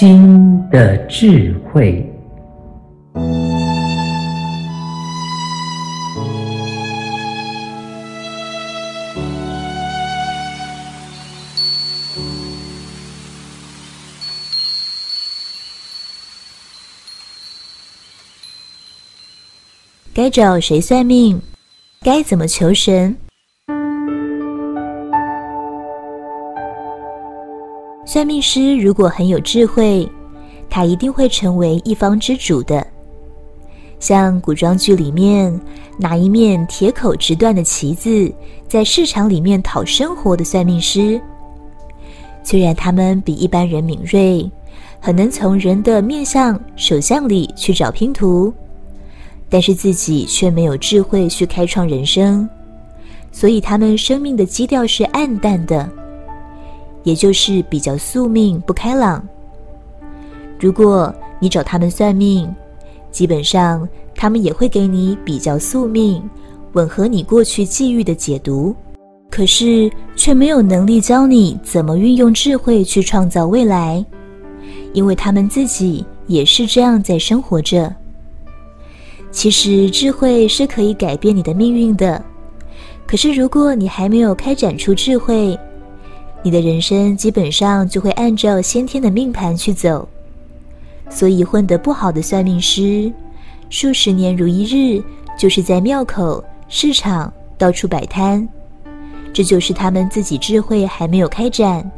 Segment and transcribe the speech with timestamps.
[0.00, 2.08] 心的智慧。
[20.14, 21.42] 该找谁算命？
[22.02, 23.16] 该怎么求神？
[28.28, 30.06] 命师如果很有智慧，
[30.68, 32.86] 他一定会成为一方之主的。
[33.98, 35.58] 像古装剧里面
[35.96, 38.30] 拿一面铁口直断的旗子，
[38.68, 41.18] 在市场里面讨生活的算命师，
[42.44, 44.48] 虽然他们比一般人敏锐，
[45.00, 48.52] 很能从人的面相、手相里去找拼图，
[49.48, 52.46] 但是自己却没有智慧去开创人生，
[53.32, 55.90] 所以他们生命的基调是暗淡的。
[57.02, 59.26] 也就是比较宿命不开朗。
[60.58, 62.52] 如果你找他们算命，
[63.10, 66.22] 基本上他们也会给你比较宿命、
[66.72, 68.74] 吻合你过去际遇的解读，
[69.30, 74.04] 可是却没有能力教你怎么运用智慧去创造未来，
[74.92, 77.94] 因为他们自己也是这样在生活着。
[79.30, 82.22] 其实智慧是可以改变你的命运的，
[83.06, 85.56] 可是如果你还没有开展出智慧，
[86.42, 90.08] 你的人生基本上就会按照先天的命盘去走，
[91.10, 93.12] 所以混得不好的算命师，
[93.70, 95.02] 数十年如一日，
[95.36, 98.48] 就是在庙口、市场到处摆摊，
[99.32, 101.90] 这就是他们自己智慧还没有开展，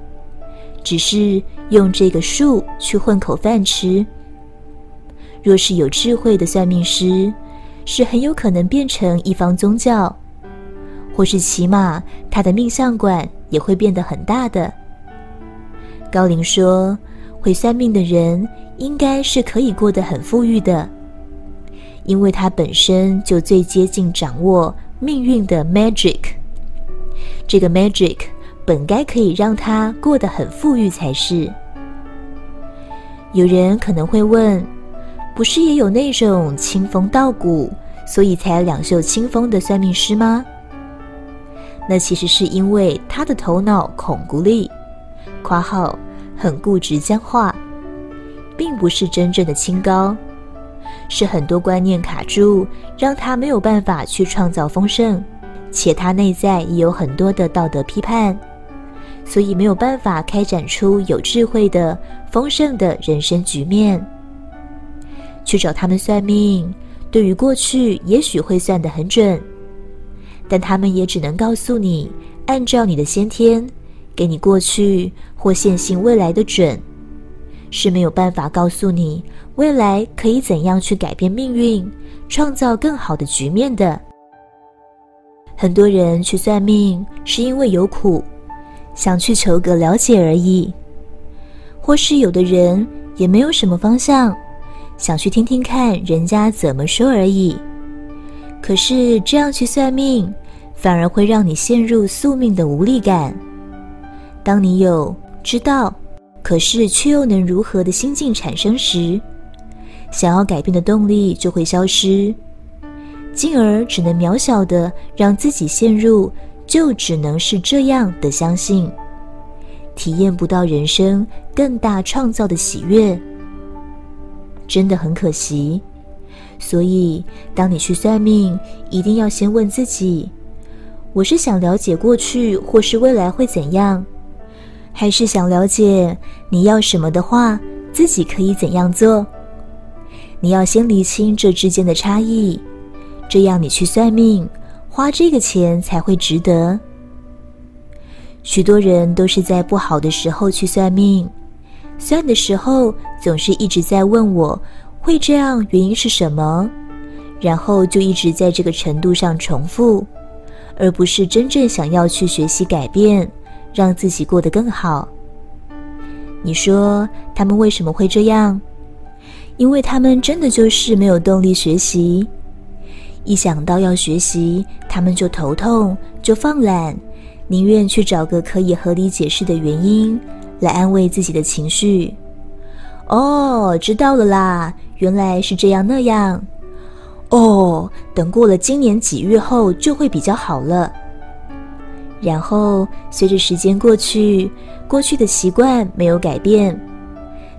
[0.83, 4.05] 只是用这个术去混口饭吃。
[5.43, 7.33] 若是有智慧的算命师，
[7.85, 10.15] 是很有可能变成一方宗教。
[11.13, 14.73] 或是起码他的命相馆也会变得很大的。
[16.11, 16.97] 高灵说，
[17.41, 18.49] 会算命的人
[18.79, 20.89] 应该是可以过得很富裕的，
[22.05, 26.19] 因为他本身就最接近掌握命运的 magic。
[27.47, 28.17] 这个 magic
[28.65, 31.53] 本该可以让他过得很富裕才是。
[33.33, 34.65] 有人可能会问，
[35.37, 37.71] 不是也有那种清风道骨，
[38.07, 40.45] 所以才两袖清风的算命师吗？
[41.91, 44.71] 那其实是因为他的头脑孔骨力，
[45.43, 45.99] 括号
[46.37, 47.53] 很固执僵化，
[48.57, 50.17] 并不是真正的清高，
[51.09, 52.65] 是很多观念卡住，
[52.97, 55.21] 让他没有办法去创造丰盛，
[55.73, 58.39] 且他内在也有很多的道德批判，
[59.25, 61.99] 所以没有办法开展出有智慧的
[62.31, 64.01] 丰盛的人生局面。
[65.45, 66.73] 去找他们算命，
[67.11, 69.43] 对于过去也许会算得很准。
[70.51, 72.11] 但他们也只能告诉你，
[72.47, 73.65] 按照你的先天，
[74.17, 76.77] 给你过去或现行未来的准，
[77.71, 79.23] 是没有办法告诉你
[79.55, 81.89] 未来可以怎样去改变命运，
[82.29, 83.99] 创造更好的局面的。
[85.57, 88.21] 很多人去算命是因为有苦，
[88.93, 90.75] 想去求个了解而已，
[91.81, 92.85] 或是有的人
[93.17, 94.37] 也没有什么方向，
[94.99, 97.57] 想去听听看人家怎么说而已。
[98.63, 100.31] 可是这样去算命，
[100.81, 103.37] 反而会让你陷入宿命的无力感。
[104.43, 105.95] 当你有知道，
[106.43, 109.21] 可是却又能如何的心境产生时，
[110.11, 112.35] 想要改变的动力就会消失，
[113.35, 116.33] 进而只能渺小的让自己陷入
[116.67, 118.91] 就只能是这样的相信，
[119.95, 123.21] 体验不到人生更大创造的喜悦，
[124.67, 125.79] 真的很可惜。
[126.59, 127.23] 所以，
[127.55, 128.59] 当你去算命，
[128.89, 130.31] 一定要先问自己：
[131.13, 134.05] 我是想了解过去或是未来会怎样，
[134.93, 136.17] 还是想了解
[136.49, 137.59] 你要什么的话，
[137.93, 139.27] 自己可以怎样做？
[140.39, 142.61] 你要先厘清这之间的差异，
[143.29, 144.49] 这样你去算命，
[144.89, 146.79] 花这个钱才会值得。
[148.43, 151.29] 许多人都是在不好的时候去算命，
[151.99, 154.61] 算的时候总是一直在问我。
[155.01, 156.71] 会这样，原因是什么？
[157.41, 160.07] 然后就一直在这个程度上重复，
[160.81, 163.31] 而不是真正想要去学习改变，
[163.75, 165.07] 让自己过得更好。
[166.43, 168.59] 你说他们为什么会这样？
[169.59, 172.27] 因为他们真的就是没有动力学习，
[173.25, 176.97] 一想到要学习，他们就头痛，就放懒，
[177.47, 180.19] 宁愿去找个可以合理解释的原因
[180.61, 182.15] 来安慰自己的情绪。
[183.09, 184.73] 哦，知道了啦。
[184.97, 186.43] 原来是这样那样，
[187.31, 190.93] 哦，等过了今年几月后就会比较好了。
[192.21, 194.51] 然后随着时间过去，
[194.87, 196.79] 过去的习惯没有改变，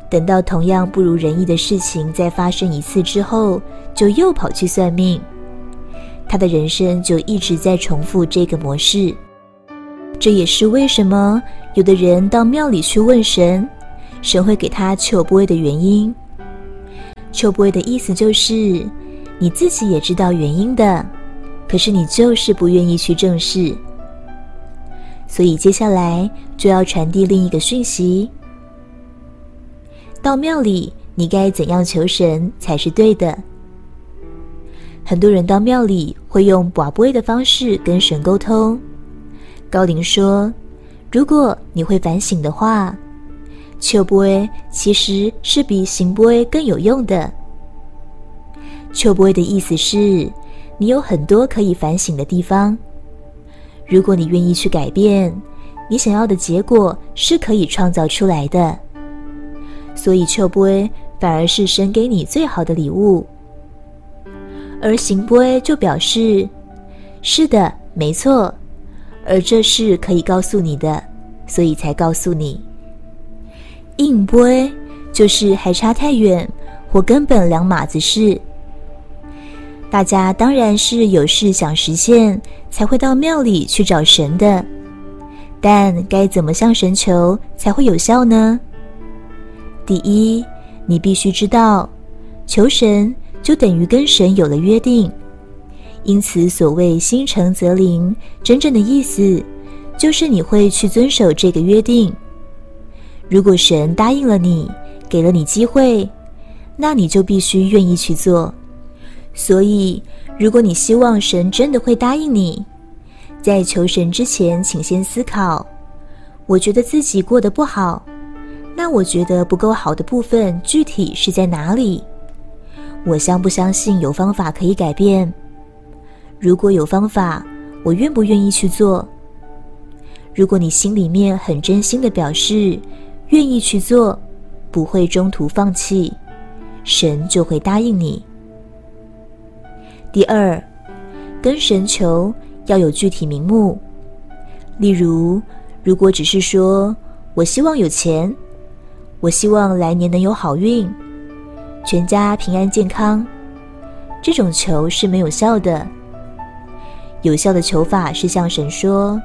[0.09, 3.61] 等到同样不如人意的事情再发生一次之后，
[3.95, 5.19] 就又跑去算命。
[6.27, 9.13] 他的人生就一直在重复这个模式。
[10.19, 11.41] 这也是为什么
[11.73, 13.67] 有的人到庙里去问神，
[14.21, 16.13] 神会给他求不会的原因。
[17.31, 18.85] 求不会的意思就是
[19.41, 21.03] 你自己也知道原因的，
[21.67, 23.75] 可是你就是不愿意去正视。
[25.27, 28.29] 所以接下来就要传递另一个讯息。
[30.21, 33.35] 到庙里，你该怎样求神才是对的？
[35.03, 38.79] 很多人到庙里会用跋杯的方式跟神沟通。
[39.71, 40.53] 高灵说
[41.11, 42.95] ：“如果你会反省的话，
[43.79, 47.33] 求杯其实是比行杯更有用的。
[48.93, 50.29] 求杯的意思是，
[50.77, 52.77] 你有很多可以反省的地方。
[53.87, 55.33] 如果你愿意去改变，
[55.89, 58.77] 你想要的结果是可以创造出来的。”
[59.93, 60.89] 所以，求杯
[61.19, 63.25] 反而是神给你最好的礼物，
[64.81, 66.47] 而行杯就表示
[67.21, 68.53] 是的，没错，
[69.25, 71.03] 而这是可以告诉你的，
[71.45, 72.59] 所以才告诉你。
[73.97, 74.71] 应杯
[75.11, 76.49] 就是还差太远，
[76.89, 78.39] 或根本两码子事。
[79.91, 84.65] 大家当然是有事想实现，才会到庙里去找神的，
[85.59, 88.57] 但该怎么向神求才会有效呢？
[89.85, 90.45] 第一，
[90.85, 91.89] 你必须知道，
[92.47, 95.11] 求神就等于跟神有了约定，
[96.03, 99.43] 因此所谓心诚则灵，真正的意思
[99.97, 102.13] 就是你会去遵守这个约定。
[103.27, 104.71] 如果神答应了你，
[105.09, 106.09] 给了你机会，
[106.77, 108.53] 那你就必须愿意去做。
[109.33, 110.01] 所以，
[110.37, 112.65] 如果你希望神真的会答应你，
[113.41, 115.65] 在求神之前，请先思考：
[116.45, 118.03] 我觉得自己过得不好。
[118.75, 122.03] 那我觉得不够好的部分具体是在哪里？
[123.05, 125.31] 我相不相信有方法可以改变？
[126.39, 127.45] 如果有方法，
[127.83, 129.07] 我愿不愿意去做？
[130.33, 132.79] 如果你心里面很真心的表示
[133.29, 134.17] 愿意去做，
[134.71, 136.13] 不会中途放弃，
[136.83, 138.23] 神就会答应你。
[140.11, 140.61] 第二，
[141.41, 142.33] 跟神求
[142.65, 143.79] 要有具体名目，
[144.77, 145.41] 例如，
[145.83, 146.93] 如果只是说
[147.33, 148.33] 我希望有钱。
[149.21, 150.91] 我希望来年能有好运，
[151.85, 153.25] 全家平安健康。
[154.19, 155.87] 这种求是没有效的。
[157.21, 159.21] 有效的求法是向神说：“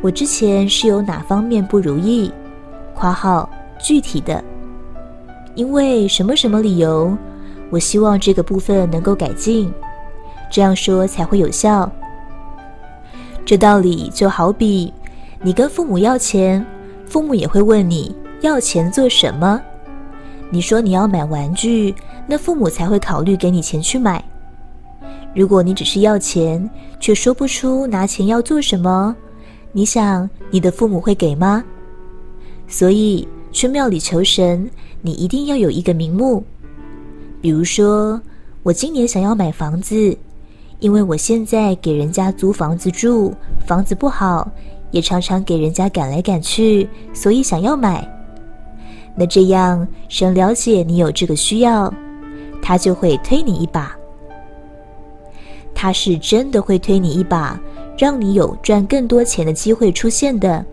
[0.00, 2.32] 我之前是有哪方面不如意
[2.94, 4.42] ？”（括号具体的）
[5.56, 7.14] 因为什么什么理由？
[7.70, 9.70] 我希望这个部分能够改进，
[10.50, 11.90] 这样说才会有效。
[13.44, 14.92] 这道理就好比
[15.42, 16.64] 你跟父母要钱，
[17.06, 18.14] 父母也会问你。
[18.40, 19.60] 要钱做什么？
[20.48, 21.92] 你说你要买玩具，
[22.24, 24.22] 那父母才会考虑给你钱去买。
[25.34, 29.14] 如果你只是要钱，却说不出拿钱要做什么，
[29.72, 31.64] 你想你的父母会给吗？
[32.68, 34.70] 所以去庙里求神，
[35.02, 36.44] 你一定要有一个名目。
[37.40, 38.20] 比如说，
[38.62, 40.16] 我今年想要买房子，
[40.80, 43.34] 因为我现在给人家租房子住，
[43.66, 44.48] 房子不好，
[44.90, 48.08] 也常常给人家赶来赶去，所以想要买。
[49.16, 51.92] 那这样，神了解你有这个需要，
[52.62, 53.96] 他就会推你一把。
[55.74, 57.60] 他是真的会推你一把，
[57.96, 60.64] 让你有赚更多钱的机会出现的。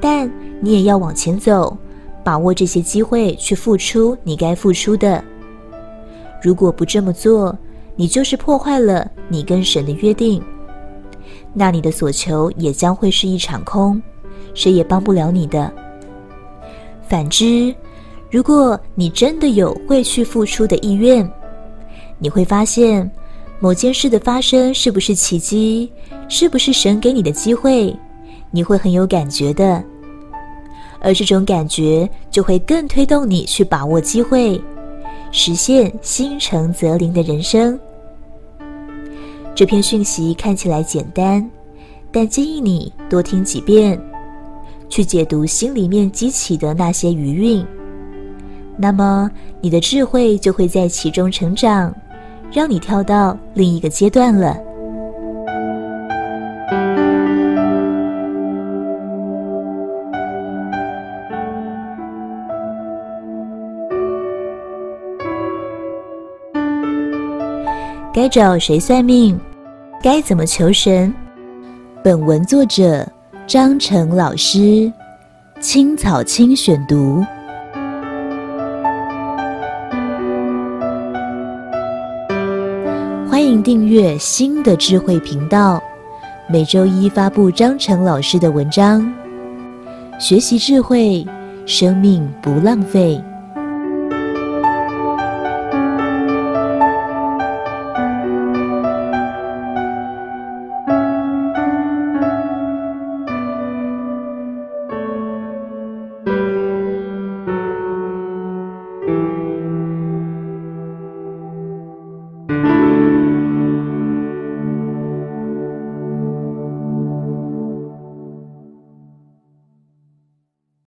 [0.00, 0.28] 但
[0.60, 1.76] 你也要往前走，
[2.24, 5.22] 把握这些机会去付出你该付出的。
[6.42, 7.56] 如果不这么做，
[7.98, 10.40] 你就是破坏了你跟神的约定，
[11.52, 14.00] 那你的所求也将会是一场空，
[14.54, 15.68] 谁也帮不了你的。
[17.08, 17.74] 反之，
[18.30, 21.28] 如果你真的有会去付出的意愿，
[22.20, 23.10] 你会发现
[23.58, 25.90] 某件事的发生是不是奇迹，
[26.28, 27.92] 是不是神给你的机会，
[28.52, 29.82] 你会很有感觉的。
[31.00, 34.60] 而这种感觉就会更推动你去把握机会，
[35.32, 37.76] 实现心诚则灵的人生。
[39.58, 41.44] 这篇讯息看起来简单，
[42.12, 44.00] 但建议你多听几遍。
[44.88, 47.66] 去解读心里面激起的那些余韵，
[48.76, 49.28] 那么
[49.60, 51.92] 你的智慧就会在其中成长，
[52.52, 54.56] 让你跳到另一个阶段了。
[68.14, 69.38] 该找谁算命？
[70.00, 71.12] 该怎么求神？
[72.04, 73.04] 本文作者
[73.48, 74.92] 张成老师，
[75.60, 77.24] 青草青选读。
[83.28, 85.82] 欢迎订阅新的智慧频道，
[86.48, 89.12] 每周一发布张成老师的文章。
[90.20, 91.26] 学习智慧，
[91.66, 93.20] 生命不浪费。